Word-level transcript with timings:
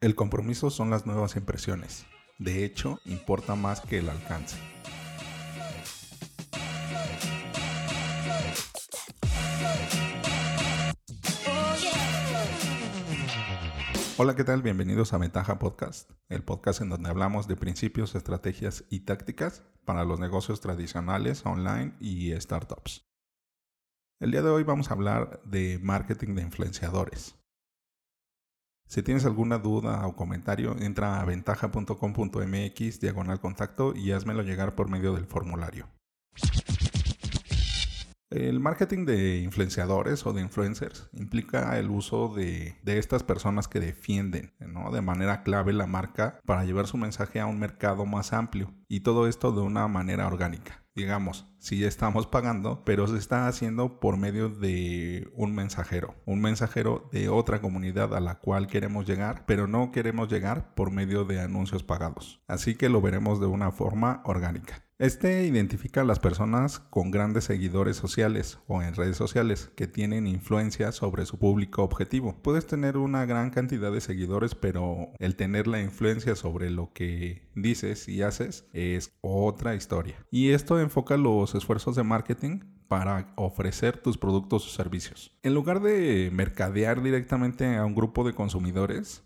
El 0.00 0.14
compromiso 0.14 0.70
son 0.70 0.90
las 0.90 1.06
nuevas 1.06 1.34
impresiones. 1.34 2.06
De 2.38 2.64
hecho, 2.64 3.00
importa 3.04 3.56
más 3.56 3.80
que 3.80 3.98
el 3.98 4.08
alcance. 4.08 4.56
Hola, 14.16 14.36
¿qué 14.36 14.44
tal? 14.44 14.62
Bienvenidos 14.62 15.12
a 15.12 15.18
Ventaja 15.18 15.58
Podcast, 15.58 16.12
el 16.28 16.44
podcast 16.44 16.80
en 16.80 16.90
donde 16.90 17.10
hablamos 17.10 17.48
de 17.48 17.56
principios, 17.56 18.14
estrategias 18.14 18.84
y 18.90 19.00
tácticas 19.00 19.64
para 19.84 20.04
los 20.04 20.20
negocios 20.20 20.60
tradicionales, 20.60 21.44
online 21.44 21.96
y 21.98 22.30
startups. 22.40 23.04
El 24.20 24.30
día 24.30 24.42
de 24.42 24.50
hoy 24.50 24.62
vamos 24.62 24.92
a 24.92 24.94
hablar 24.94 25.40
de 25.44 25.80
marketing 25.82 26.36
de 26.36 26.42
influenciadores. 26.42 27.37
Si 28.88 29.02
tienes 29.02 29.26
alguna 29.26 29.58
duda 29.58 30.06
o 30.06 30.16
comentario, 30.16 30.74
entra 30.80 31.20
a 31.20 31.24
ventaja.com.mx 31.26 33.00
diagonal 33.00 33.38
contacto 33.38 33.94
y 33.94 34.12
házmelo 34.12 34.42
llegar 34.42 34.74
por 34.74 34.88
medio 34.88 35.12
del 35.12 35.26
formulario. 35.26 35.90
El 38.30 38.60
marketing 38.60 39.04
de 39.04 39.40
influenciadores 39.40 40.24
o 40.24 40.32
de 40.32 40.40
influencers 40.40 41.10
implica 41.12 41.78
el 41.78 41.90
uso 41.90 42.34
de, 42.34 42.76
estas 42.84 43.22
personas 43.22 43.68
que 43.68 43.80
defienden 43.80 44.54
de 44.58 45.02
manera 45.02 45.42
clave 45.42 45.74
la 45.74 45.86
marca 45.86 46.40
para 46.46 46.64
llevar 46.64 46.86
su 46.86 46.96
mensaje 46.96 47.40
a 47.40 47.46
un 47.46 47.58
mercado 47.58 48.06
más 48.06 48.32
amplio 48.32 48.74
y 48.88 49.00
todo 49.00 49.28
esto 49.28 49.52
de 49.52 49.60
una 49.60 49.86
manera 49.88 50.26
orgánica 50.26 50.88
digamos, 50.98 51.46
si 51.58 51.84
estamos 51.84 52.26
pagando, 52.26 52.82
pero 52.84 53.06
se 53.06 53.18
está 53.18 53.48
haciendo 53.48 54.00
por 54.00 54.16
medio 54.16 54.48
de 54.48 55.28
un 55.34 55.54
mensajero, 55.54 56.14
un 56.24 56.40
mensajero 56.40 57.08
de 57.12 57.28
otra 57.28 57.60
comunidad 57.60 58.14
a 58.14 58.20
la 58.20 58.38
cual 58.38 58.66
queremos 58.66 59.06
llegar, 59.06 59.44
pero 59.46 59.66
no 59.66 59.90
queremos 59.90 60.28
llegar 60.28 60.74
por 60.74 60.90
medio 60.90 61.24
de 61.24 61.40
anuncios 61.40 61.82
pagados. 61.82 62.40
Así 62.46 62.74
que 62.74 62.88
lo 62.88 63.00
veremos 63.00 63.40
de 63.40 63.46
una 63.46 63.72
forma 63.72 64.22
orgánica. 64.24 64.88
Este 64.98 65.46
identifica 65.46 66.00
a 66.00 66.04
las 66.04 66.18
personas 66.18 66.80
con 66.80 67.12
grandes 67.12 67.44
seguidores 67.44 67.96
sociales 67.96 68.58
o 68.66 68.82
en 68.82 68.96
redes 68.96 69.16
sociales 69.16 69.70
que 69.76 69.86
tienen 69.86 70.26
influencia 70.26 70.90
sobre 70.90 71.24
su 71.24 71.38
público 71.38 71.84
objetivo. 71.84 72.42
Puedes 72.42 72.66
tener 72.66 72.96
una 72.96 73.24
gran 73.24 73.50
cantidad 73.50 73.92
de 73.92 74.00
seguidores, 74.00 74.56
pero 74.56 75.12
el 75.20 75.36
tener 75.36 75.68
la 75.68 75.80
influencia 75.80 76.34
sobre 76.34 76.70
lo 76.70 76.92
que 76.92 77.48
dices 77.54 78.08
y 78.08 78.22
haces 78.22 78.66
es 78.72 79.16
otra 79.20 79.76
historia. 79.76 80.16
Y 80.32 80.50
esto 80.50 80.80
enfoca 80.80 81.16
los 81.16 81.47
esfuerzos 81.54 81.96
de 81.96 82.02
marketing 82.02 82.60
para 82.88 83.32
ofrecer 83.36 83.98
tus 83.98 84.16
productos 84.16 84.66
o 84.66 84.70
servicios. 84.70 85.36
En 85.42 85.54
lugar 85.54 85.80
de 85.80 86.30
mercadear 86.32 87.02
directamente 87.02 87.76
a 87.76 87.84
un 87.84 87.94
grupo 87.94 88.24
de 88.24 88.34
consumidores, 88.34 89.22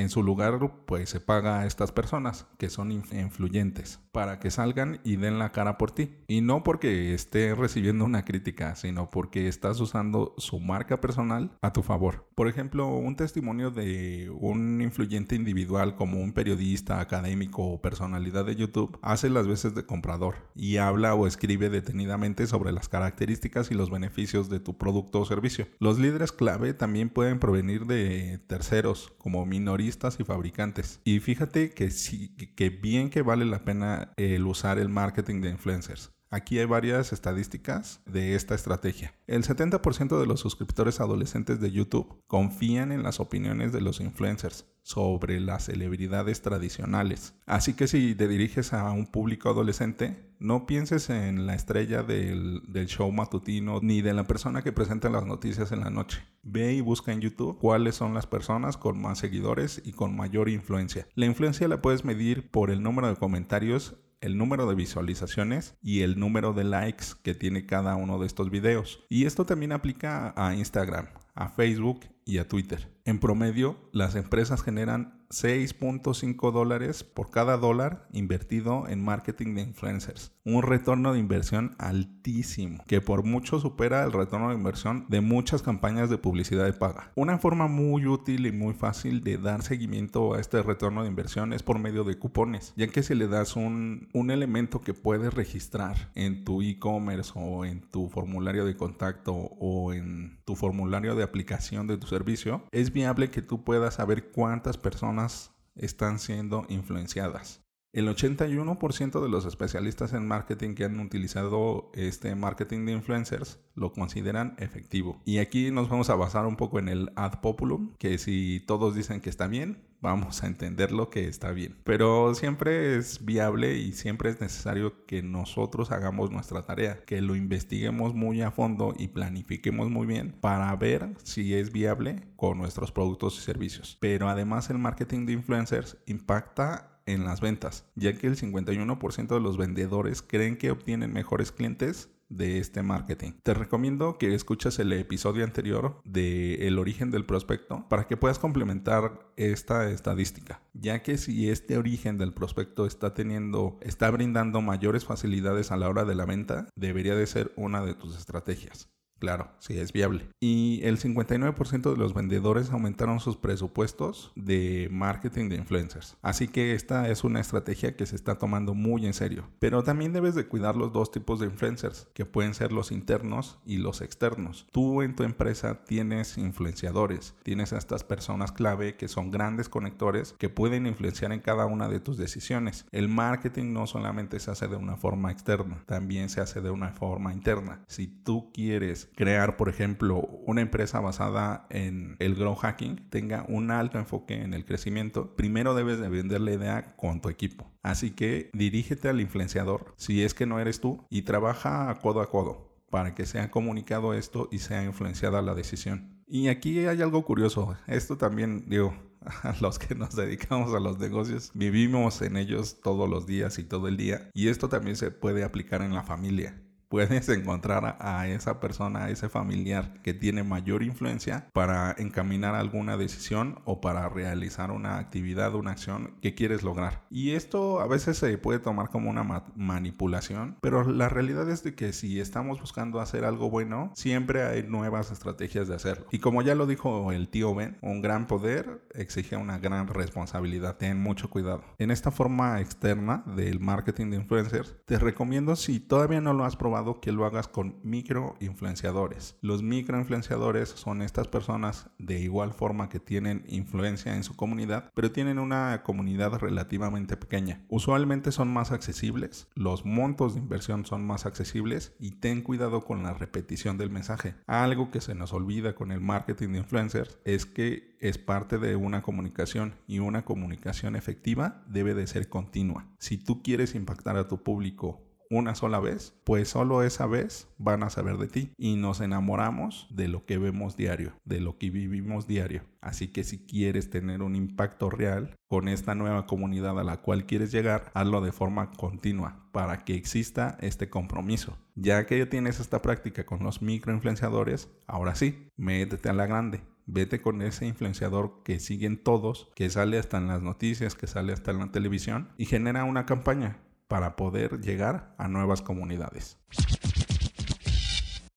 en 0.00 0.10
su 0.10 0.22
lugar, 0.22 0.58
pues 0.86 1.10
se 1.10 1.20
paga 1.20 1.60
a 1.60 1.66
estas 1.66 1.92
personas 1.92 2.46
que 2.58 2.70
son 2.70 2.92
influyentes 2.92 4.00
para 4.12 4.40
que 4.40 4.50
salgan 4.50 5.00
y 5.04 5.16
den 5.16 5.38
la 5.38 5.52
cara 5.52 5.78
por 5.78 5.92
ti. 5.92 6.16
Y 6.26 6.40
no 6.40 6.62
porque 6.64 7.14
esté 7.14 7.54
recibiendo 7.54 8.04
una 8.04 8.24
crítica, 8.24 8.74
sino 8.74 9.10
porque 9.10 9.48
estás 9.48 9.80
usando 9.80 10.34
su 10.38 10.58
marca 10.60 11.00
personal 11.00 11.52
a 11.62 11.72
tu 11.72 11.82
favor. 11.82 12.26
Por 12.34 12.48
ejemplo, 12.48 12.88
un 12.88 13.16
testimonio 13.16 13.70
de 13.70 14.30
un 14.40 14.80
influyente 14.80 15.34
individual 15.34 15.94
como 15.94 16.20
un 16.20 16.32
periodista, 16.32 17.00
académico 17.00 17.62
o 17.62 17.80
personalidad 17.80 18.44
de 18.44 18.56
YouTube 18.56 18.98
hace 19.02 19.30
las 19.30 19.46
veces 19.46 19.74
de 19.74 19.86
comprador 19.86 20.36
y 20.54 20.78
habla 20.78 21.14
o 21.14 21.26
escribe 21.26 21.70
detenidamente 21.70 22.46
sobre 22.46 22.72
las 22.72 22.88
características 22.88 23.70
y 23.70 23.74
los 23.74 23.90
beneficios 23.90 24.48
de 24.48 24.60
tu 24.60 24.76
producto 24.76 25.20
o 25.20 25.26
servicio. 25.26 25.66
Los 25.78 25.98
líderes 25.98 26.32
clave 26.32 26.74
también 26.74 27.08
pueden 27.08 27.38
provenir 27.38 27.86
de 27.86 28.38
terceros 28.46 29.12
como 29.18 29.46
minoristas 29.46 29.87
y 30.20 30.24
fabricantes. 30.24 31.00
Y 31.04 31.20
fíjate 31.20 31.70
que 31.70 31.90
sí, 31.90 32.28
que 32.56 32.70
bien 32.70 33.10
que 33.10 33.22
vale 33.22 33.44
la 33.44 33.64
pena 33.64 34.12
el 34.16 34.46
usar 34.46 34.78
el 34.78 34.88
marketing 34.88 35.40
de 35.40 35.50
influencers. 35.50 36.12
Aquí 36.30 36.58
hay 36.58 36.66
varias 36.66 37.14
estadísticas 37.14 38.02
de 38.04 38.34
esta 38.34 38.54
estrategia. 38.54 39.14
El 39.26 39.44
70% 39.44 40.20
de 40.20 40.26
los 40.26 40.40
suscriptores 40.40 41.00
adolescentes 41.00 41.58
de 41.58 41.70
YouTube 41.70 42.22
confían 42.26 42.92
en 42.92 43.02
las 43.02 43.18
opiniones 43.18 43.72
de 43.72 43.80
los 43.80 44.00
influencers 44.00 44.66
sobre 44.82 45.40
las 45.40 45.64
celebridades 45.64 46.42
tradicionales. 46.42 47.34
Así 47.46 47.72
que 47.72 47.88
si 47.88 48.14
te 48.14 48.28
diriges 48.28 48.74
a 48.74 48.90
un 48.90 49.06
público 49.06 49.48
adolescente, 49.48 50.28
no 50.38 50.66
pienses 50.66 51.08
en 51.08 51.46
la 51.46 51.54
estrella 51.54 52.02
del, 52.02 52.62
show 52.88 53.10
matutino 53.10 53.80
ni 53.82 54.02
de 54.02 54.12
la 54.14 54.24
persona 54.24 54.62
que 54.62 54.72
presenta 54.72 55.08
las 55.08 55.24
noticias 55.24 55.72
en 55.72 55.80
la 55.80 55.90
noche. 55.90 56.22
Ve 56.42 56.74
y 56.74 56.80
busca 56.82 57.12
en 57.12 57.20
YouTube 57.20 57.58
cuáles 57.58 57.96
son 57.96 58.12
las 58.12 58.26
personas 58.26 58.76
con 58.76 59.00
más 59.00 59.18
seguidores 59.18 59.80
y 59.84 59.92
con 59.92 60.14
mayor 60.14 60.48
influencia. 60.48 61.06
La 61.14 61.26
influencia 61.26 61.68
la 61.68 61.82
puedes 61.82 62.04
medir 62.04 62.50
por 62.50 62.70
el 62.70 62.82
número 62.82 63.08
de 63.08 63.16
comentarios 63.16 63.96
el 64.20 64.36
número 64.36 64.68
de 64.68 64.74
visualizaciones 64.74 65.76
y 65.82 66.00
el 66.00 66.18
número 66.18 66.52
de 66.52 66.64
likes 66.64 67.06
que 67.22 67.34
tiene 67.34 67.66
cada 67.66 67.96
uno 67.96 68.18
de 68.18 68.26
estos 68.26 68.50
videos. 68.50 69.04
Y 69.08 69.26
esto 69.26 69.46
también 69.46 69.72
aplica 69.72 70.34
a 70.36 70.54
Instagram, 70.54 71.08
a 71.34 71.48
Facebook 71.48 72.00
y 72.24 72.38
a 72.38 72.48
Twitter. 72.48 72.92
En 73.04 73.20
promedio, 73.20 73.78
las 73.92 74.14
empresas 74.14 74.62
generan 74.62 75.24
6.5 75.30 76.52
dólares 76.52 77.04
por 77.04 77.30
cada 77.30 77.56
dólar 77.56 78.08
invertido 78.12 78.88
en 78.88 79.04
marketing 79.04 79.54
de 79.54 79.62
influencers. 79.62 80.32
Un 80.48 80.62
retorno 80.62 81.12
de 81.12 81.18
inversión 81.18 81.76
altísimo, 81.76 82.82
que 82.86 83.02
por 83.02 83.22
mucho 83.22 83.60
supera 83.60 84.02
el 84.02 84.12
retorno 84.12 84.48
de 84.48 84.54
inversión 84.54 85.04
de 85.10 85.20
muchas 85.20 85.60
campañas 85.60 86.08
de 86.08 86.16
publicidad 86.16 86.64
de 86.64 86.72
paga. 86.72 87.12
Una 87.16 87.36
forma 87.36 87.66
muy 87.66 88.06
útil 88.06 88.46
y 88.46 88.52
muy 88.52 88.72
fácil 88.72 89.22
de 89.22 89.36
dar 89.36 89.62
seguimiento 89.62 90.32
a 90.32 90.40
este 90.40 90.62
retorno 90.62 91.02
de 91.02 91.10
inversión 91.10 91.52
es 91.52 91.62
por 91.62 91.78
medio 91.78 92.02
de 92.02 92.18
cupones, 92.18 92.72
ya 92.78 92.86
que 92.86 93.02
si 93.02 93.14
le 93.14 93.28
das 93.28 93.56
un, 93.56 94.08
un 94.14 94.30
elemento 94.30 94.80
que 94.80 94.94
puedes 94.94 95.34
registrar 95.34 96.10
en 96.14 96.46
tu 96.46 96.62
e-commerce 96.62 97.32
o 97.34 97.66
en 97.66 97.82
tu 97.82 98.08
formulario 98.08 98.64
de 98.64 98.74
contacto 98.74 99.34
o 99.34 99.92
en 99.92 100.38
tu 100.46 100.56
formulario 100.56 101.14
de 101.14 101.24
aplicación 101.24 101.86
de 101.86 101.98
tu 101.98 102.06
servicio, 102.06 102.64
es 102.72 102.90
viable 102.90 103.30
que 103.30 103.42
tú 103.42 103.64
puedas 103.64 103.96
saber 103.96 104.30
cuántas 104.30 104.78
personas 104.78 105.50
están 105.76 106.18
siendo 106.18 106.64
influenciadas. 106.70 107.67
El 107.98 108.06
81% 108.06 109.20
de 109.20 109.28
los 109.28 109.44
especialistas 109.44 110.12
en 110.12 110.24
marketing 110.24 110.76
que 110.76 110.84
han 110.84 111.00
utilizado 111.00 111.90
este 111.94 112.36
marketing 112.36 112.86
de 112.86 112.92
influencers 112.92 113.58
lo 113.74 113.92
consideran 113.92 114.54
efectivo. 114.58 115.20
Y 115.24 115.38
aquí 115.38 115.72
nos 115.72 115.88
vamos 115.88 116.08
a 116.08 116.14
basar 116.14 116.46
un 116.46 116.54
poco 116.54 116.78
en 116.78 116.88
el 116.88 117.10
ad 117.16 117.40
populum, 117.40 117.94
que 117.98 118.18
si 118.18 118.62
todos 118.68 118.94
dicen 118.94 119.20
que 119.20 119.30
está 119.30 119.48
bien, 119.48 119.82
vamos 120.00 120.44
a 120.44 120.46
entender 120.46 120.92
lo 120.92 121.10
que 121.10 121.26
está 121.26 121.50
bien. 121.50 121.76
Pero 121.82 122.36
siempre 122.36 122.96
es 122.96 123.24
viable 123.24 123.76
y 123.78 123.90
siempre 123.90 124.30
es 124.30 124.40
necesario 124.40 125.04
que 125.06 125.24
nosotros 125.24 125.90
hagamos 125.90 126.30
nuestra 126.30 126.64
tarea, 126.64 127.04
que 127.04 127.20
lo 127.20 127.34
investiguemos 127.34 128.14
muy 128.14 128.42
a 128.42 128.52
fondo 128.52 128.94
y 128.96 129.08
planifiquemos 129.08 129.90
muy 129.90 130.06
bien 130.06 130.36
para 130.40 130.74
ver 130.76 131.14
si 131.24 131.52
es 131.54 131.72
viable 131.72 132.28
con 132.36 132.58
nuestros 132.58 132.92
productos 132.92 133.36
y 133.38 133.42
servicios. 133.42 133.96
Pero 133.98 134.28
además 134.28 134.70
el 134.70 134.78
marketing 134.78 135.26
de 135.26 135.32
influencers 135.32 135.96
impacta 136.06 136.97
en 137.08 137.24
las 137.24 137.40
ventas, 137.40 137.84
ya 137.94 138.12
que 138.16 138.26
el 138.26 138.36
51% 138.36 139.28
de 139.28 139.40
los 139.40 139.56
vendedores 139.56 140.22
creen 140.22 140.56
que 140.56 140.70
obtienen 140.70 141.12
mejores 141.12 141.52
clientes 141.52 142.10
de 142.28 142.58
este 142.58 142.82
marketing. 142.82 143.32
Te 143.42 143.54
recomiendo 143.54 144.18
que 144.18 144.34
escuches 144.34 144.78
el 144.78 144.92
episodio 144.92 145.44
anterior 145.44 146.00
de 146.04 146.66
El 146.66 146.78
origen 146.78 147.10
del 147.10 147.24
prospecto 147.24 147.86
para 147.88 148.06
que 148.06 148.16
puedas 148.16 148.38
complementar 148.38 149.32
esta 149.36 149.90
estadística, 149.90 150.60
ya 150.74 151.02
que 151.02 151.16
si 151.16 151.48
este 151.48 151.78
origen 151.78 152.18
del 152.18 152.34
prospecto 152.34 152.86
está 152.86 153.14
teniendo, 153.14 153.78
está 153.80 154.10
brindando 154.10 154.60
mayores 154.60 155.04
facilidades 155.04 155.72
a 155.72 155.76
la 155.76 155.88
hora 155.88 156.04
de 156.04 156.14
la 156.14 156.26
venta, 156.26 156.68
debería 156.76 157.14
de 157.16 157.26
ser 157.26 157.52
una 157.56 157.82
de 157.82 157.94
tus 157.94 158.16
estrategias. 158.16 158.90
Claro, 159.18 159.50
sí 159.58 159.78
es 159.78 159.92
viable. 159.92 160.28
Y 160.40 160.80
el 160.84 160.98
59% 160.98 161.90
de 161.90 161.96
los 161.96 162.14
vendedores 162.14 162.70
aumentaron 162.70 163.20
sus 163.20 163.36
presupuestos 163.36 164.32
de 164.36 164.88
marketing 164.92 165.48
de 165.48 165.56
influencers. 165.56 166.16
Así 166.22 166.48
que 166.48 166.74
esta 166.74 167.08
es 167.08 167.24
una 167.24 167.40
estrategia 167.40 167.96
que 167.96 168.06
se 168.06 168.14
está 168.14 168.38
tomando 168.38 168.74
muy 168.74 169.06
en 169.06 169.14
serio. 169.14 169.48
Pero 169.58 169.82
también 169.82 170.12
debes 170.12 170.34
de 170.34 170.46
cuidar 170.46 170.76
los 170.76 170.92
dos 170.92 171.10
tipos 171.10 171.40
de 171.40 171.46
influencers, 171.46 172.08
que 172.14 172.26
pueden 172.26 172.54
ser 172.54 172.72
los 172.72 172.92
internos 172.92 173.58
y 173.64 173.78
los 173.78 174.00
externos. 174.00 174.66
Tú 174.72 175.02
en 175.02 175.16
tu 175.16 175.24
empresa 175.24 175.84
tienes 175.84 176.38
influenciadores, 176.38 177.34
tienes 177.42 177.72
a 177.72 177.78
estas 177.78 178.04
personas 178.04 178.52
clave 178.52 178.96
que 178.96 179.08
son 179.08 179.30
grandes 179.30 179.68
conectores 179.68 180.34
que 180.38 180.48
pueden 180.48 180.86
influenciar 180.86 181.32
en 181.32 181.40
cada 181.40 181.66
una 181.66 181.88
de 181.88 182.00
tus 182.00 182.16
decisiones. 182.16 182.86
El 182.92 183.08
marketing 183.08 183.72
no 183.72 183.86
solamente 183.86 184.38
se 184.38 184.50
hace 184.50 184.68
de 184.68 184.76
una 184.76 184.96
forma 184.96 185.32
externa, 185.32 185.82
también 185.86 186.28
se 186.28 186.40
hace 186.40 186.60
de 186.60 186.70
una 186.70 186.92
forma 186.92 187.32
interna. 187.32 187.82
Si 187.88 188.06
tú 188.06 188.50
quieres 188.52 189.07
crear, 189.16 189.56
por 189.56 189.68
ejemplo, 189.68 190.18
una 190.46 190.60
empresa 190.60 191.00
basada 191.00 191.66
en 191.70 192.16
el 192.18 192.34
grow 192.34 192.54
hacking, 192.54 193.08
tenga 193.10 193.44
un 193.48 193.70
alto 193.70 193.98
enfoque 193.98 194.42
en 194.42 194.54
el 194.54 194.64
crecimiento, 194.64 195.34
primero 195.36 195.74
debes 195.74 195.98
de 195.98 196.08
vender 196.08 196.40
la 196.40 196.52
idea 196.52 196.96
con 196.96 197.20
tu 197.20 197.28
equipo. 197.28 197.70
Así 197.82 198.10
que 198.10 198.50
dirígete 198.52 199.08
al 199.08 199.20
influenciador 199.20 199.94
si 199.96 200.22
es 200.22 200.34
que 200.34 200.46
no 200.46 200.60
eres 200.60 200.80
tú 200.80 201.06
y 201.10 201.22
trabaja 201.22 201.98
codo 202.00 202.20
a 202.20 202.30
codo 202.30 202.68
para 202.90 203.14
que 203.14 203.26
sea 203.26 203.50
comunicado 203.50 204.14
esto 204.14 204.48
y 204.50 204.58
sea 204.58 204.84
influenciada 204.84 205.42
la 205.42 205.54
decisión. 205.54 206.22
Y 206.26 206.48
aquí 206.48 206.86
hay 206.86 207.02
algo 207.02 207.24
curioso. 207.24 207.76
Esto 207.86 208.16
también, 208.16 208.64
digo, 208.68 208.94
los 209.60 209.78
que 209.78 209.94
nos 209.94 210.14
dedicamos 210.14 210.74
a 210.74 210.80
los 210.80 210.98
negocios, 210.98 211.50
vivimos 211.54 212.22
en 212.22 212.36
ellos 212.36 212.80
todos 212.82 213.08
los 213.08 213.26
días 213.26 213.58
y 213.58 213.64
todo 213.64 213.88
el 213.88 213.96
día. 213.96 214.30
Y 214.34 214.48
esto 214.48 214.68
también 214.68 214.96
se 214.96 215.10
puede 215.10 215.44
aplicar 215.44 215.82
en 215.82 215.94
la 215.94 216.02
familia 216.02 216.62
puedes 216.88 217.28
encontrar 217.28 217.96
a 218.00 218.28
esa 218.28 218.60
persona, 218.60 219.04
a 219.04 219.10
ese 219.10 219.28
familiar 219.28 220.00
que 220.02 220.14
tiene 220.14 220.42
mayor 220.42 220.82
influencia 220.82 221.48
para 221.52 221.94
encaminar 221.98 222.54
alguna 222.54 222.96
decisión 222.96 223.60
o 223.64 223.80
para 223.80 224.08
realizar 224.08 224.70
una 224.70 224.98
actividad, 224.98 225.54
una 225.54 225.72
acción 225.72 226.14
que 226.22 226.34
quieres 226.34 226.62
lograr. 226.62 227.04
Y 227.10 227.32
esto 227.32 227.80
a 227.80 227.86
veces 227.86 228.18
se 228.18 228.38
puede 228.38 228.58
tomar 228.58 228.88
como 228.88 229.10
una 229.10 229.24
manipulación, 229.54 230.56
pero 230.60 230.84
la 230.84 231.08
realidad 231.08 231.48
es 231.50 231.62
de 231.62 231.74
que 231.74 231.92
si 231.92 232.20
estamos 232.20 232.60
buscando 232.60 233.00
hacer 233.00 233.24
algo 233.24 233.50
bueno, 233.50 233.92
siempre 233.94 234.42
hay 234.42 234.62
nuevas 234.62 235.10
estrategias 235.10 235.68
de 235.68 235.74
hacerlo. 235.74 236.06
Y 236.10 236.18
como 236.18 236.42
ya 236.42 236.54
lo 236.54 236.66
dijo 236.66 237.12
el 237.12 237.28
tío 237.28 237.54
Ben, 237.54 237.76
un 237.82 238.00
gran 238.02 238.26
poder 238.26 238.86
exige 238.94 239.36
una 239.36 239.58
gran 239.58 239.88
responsabilidad. 239.88 240.76
Ten 240.76 241.00
mucho 241.00 241.30
cuidado. 241.30 241.62
En 241.78 241.90
esta 241.90 242.10
forma 242.10 242.60
externa 242.60 243.22
del 243.26 243.60
marketing 243.60 244.10
de 244.10 244.16
influencers, 244.16 244.76
te 244.86 244.98
recomiendo 244.98 245.56
si 245.56 245.80
todavía 245.80 246.20
no 246.20 246.32
lo 246.32 246.44
has 246.44 246.56
probado, 246.56 246.77
que 247.00 247.12
lo 247.12 247.24
hagas 247.24 247.48
con 247.48 247.76
microinfluenciadores. 247.82 249.36
Los 249.40 249.62
microinfluenciadores 249.62 250.68
son 250.68 251.02
estas 251.02 251.28
personas 251.28 251.90
de 251.98 252.20
igual 252.20 252.52
forma 252.52 252.88
que 252.88 253.00
tienen 253.00 253.44
influencia 253.48 254.14
en 254.14 254.22
su 254.22 254.36
comunidad, 254.36 254.90
pero 254.94 255.10
tienen 255.10 255.38
una 255.38 255.82
comunidad 255.82 256.38
relativamente 256.38 257.16
pequeña. 257.16 257.64
Usualmente 257.68 258.32
son 258.32 258.52
más 258.52 258.72
accesibles, 258.72 259.48
los 259.54 259.84
montos 259.84 260.34
de 260.34 260.40
inversión 260.40 260.86
son 260.86 261.06
más 261.06 261.26
accesibles 261.26 261.92
y 261.98 262.12
ten 262.12 262.42
cuidado 262.42 262.82
con 262.82 263.02
la 263.02 263.14
repetición 263.14 263.78
del 263.78 263.90
mensaje. 263.90 264.34
Algo 264.46 264.90
que 264.90 265.00
se 265.00 265.14
nos 265.14 265.32
olvida 265.32 265.74
con 265.74 265.92
el 265.92 266.00
marketing 266.00 266.52
de 266.52 266.58
influencers 266.58 267.18
es 267.24 267.46
que 267.46 267.96
es 268.00 268.18
parte 268.18 268.58
de 268.58 268.76
una 268.76 269.02
comunicación 269.02 269.74
y 269.86 269.98
una 269.98 270.24
comunicación 270.24 270.96
efectiva 270.96 271.64
debe 271.66 271.94
de 271.94 272.06
ser 272.06 272.28
continua. 272.28 272.86
Si 272.98 273.18
tú 273.18 273.42
quieres 273.42 273.74
impactar 273.74 274.16
a 274.16 274.28
tu 274.28 274.42
público 274.42 275.07
una 275.30 275.54
sola 275.54 275.80
vez, 275.80 276.14
pues 276.24 276.48
solo 276.48 276.82
esa 276.82 277.06
vez 277.06 277.48
van 277.58 277.82
a 277.82 277.90
saber 277.90 278.16
de 278.18 278.28
ti 278.28 278.52
y 278.56 278.76
nos 278.76 279.00
enamoramos 279.00 279.86
de 279.90 280.08
lo 280.08 280.24
que 280.24 280.38
vemos 280.38 280.76
diario, 280.76 281.12
de 281.24 281.40
lo 281.40 281.58
que 281.58 281.70
vivimos 281.70 282.26
diario. 282.26 282.62
Así 282.80 283.08
que 283.08 283.24
si 283.24 283.44
quieres 283.44 283.90
tener 283.90 284.22
un 284.22 284.36
impacto 284.36 284.88
real 284.90 285.34
con 285.48 285.68
esta 285.68 285.94
nueva 285.94 286.26
comunidad 286.26 286.78
a 286.78 286.84
la 286.84 287.00
cual 287.00 287.26
quieres 287.26 287.52
llegar, 287.52 287.90
hazlo 287.94 288.20
de 288.20 288.32
forma 288.32 288.70
continua 288.72 289.48
para 289.52 289.84
que 289.84 289.94
exista 289.94 290.56
este 290.60 290.88
compromiso. 290.88 291.58
Ya 291.74 292.06
que 292.06 292.18
ya 292.18 292.28
tienes 292.28 292.60
esta 292.60 292.82
práctica 292.82 293.26
con 293.26 293.42
los 293.42 293.62
microinfluenciadores, 293.62 294.70
ahora 294.86 295.14
sí, 295.14 295.48
métete 295.56 296.08
a 296.08 296.12
la 296.12 296.26
grande. 296.26 296.62
Vete 296.86 297.20
con 297.20 297.42
ese 297.42 297.66
influenciador 297.66 298.42
que 298.44 298.60
siguen 298.60 299.02
todos, 299.02 299.50
que 299.54 299.68
sale 299.68 299.98
hasta 299.98 300.16
en 300.16 300.28
las 300.28 300.40
noticias, 300.40 300.94
que 300.94 301.06
sale 301.06 301.34
hasta 301.34 301.50
en 301.50 301.58
la 301.58 301.70
televisión 301.70 302.30
y 302.38 302.46
genera 302.46 302.84
una 302.84 303.04
campaña 303.04 303.58
para 303.88 304.16
poder 304.16 304.60
llegar 304.60 305.14
a 305.18 305.28
nuevas 305.28 305.62
comunidades. 305.62 306.38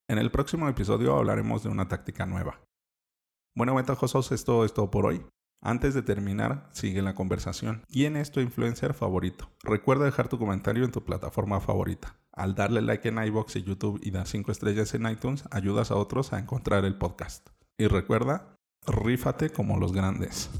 En 0.08 0.18
el 0.18 0.30
próximo 0.30 0.68
episodio 0.68 1.16
hablaremos 1.16 1.62
de 1.62 1.68
una 1.68 1.88
táctica 1.88 2.26
nueva. 2.26 2.60
Bueno, 3.54 3.74
ventajosos, 3.74 4.32
esto 4.32 4.64
es 4.64 4.74
todo 4.74 4.90
por 4.90 5.06
hoy. 5.06 5.24
Antes 5.64 5.94
de 5.94 6.02
terminar, 6.02 6.68
sigue 6.72 7.02
la 7.02 7.14
conversación. 7.14 7.84
¿Quién 7.88 8.16
es 8.16 8.32
tu 8.32 8.40
influencer 8.40 8.94
favorito? 8.94 9.48
Recuerda 9.62 10.04
dejar 10.04 10.28
tu 10.28 10.38
comentario 10.38 10.84
en 10.84 10.90
tu 10.90 11.04
plataforma 11.04 11.60
favorita. 11.60 12.16
Al 12.32 12.54
darle 12.54 12.82
like 12.82 13.08
en 13.08 13.22
iBox 13.22 13.56
y 13.56 13.62
YouTube 13.62 14.00
y 14.02 14.10
dar 14.10 14.26
5 14.26 14.50
estrellas 14.50 14.92
en 14.94 15.06
iTunes, 15.06 15.44
ayudas 15.50 15.92
a 15.92 15.96
otros 15.96 16.32
a 16.32 16.38
encontrar 16.38 16.84
el 16.84 16.96
podcast. 16.96 17.50
Y 17.78 17.86
recuerda, 17.86 18.56
rífate 18.86 19.50
como 19.50 19.78
los 19.78 19.92
grandes. 19.92 20.50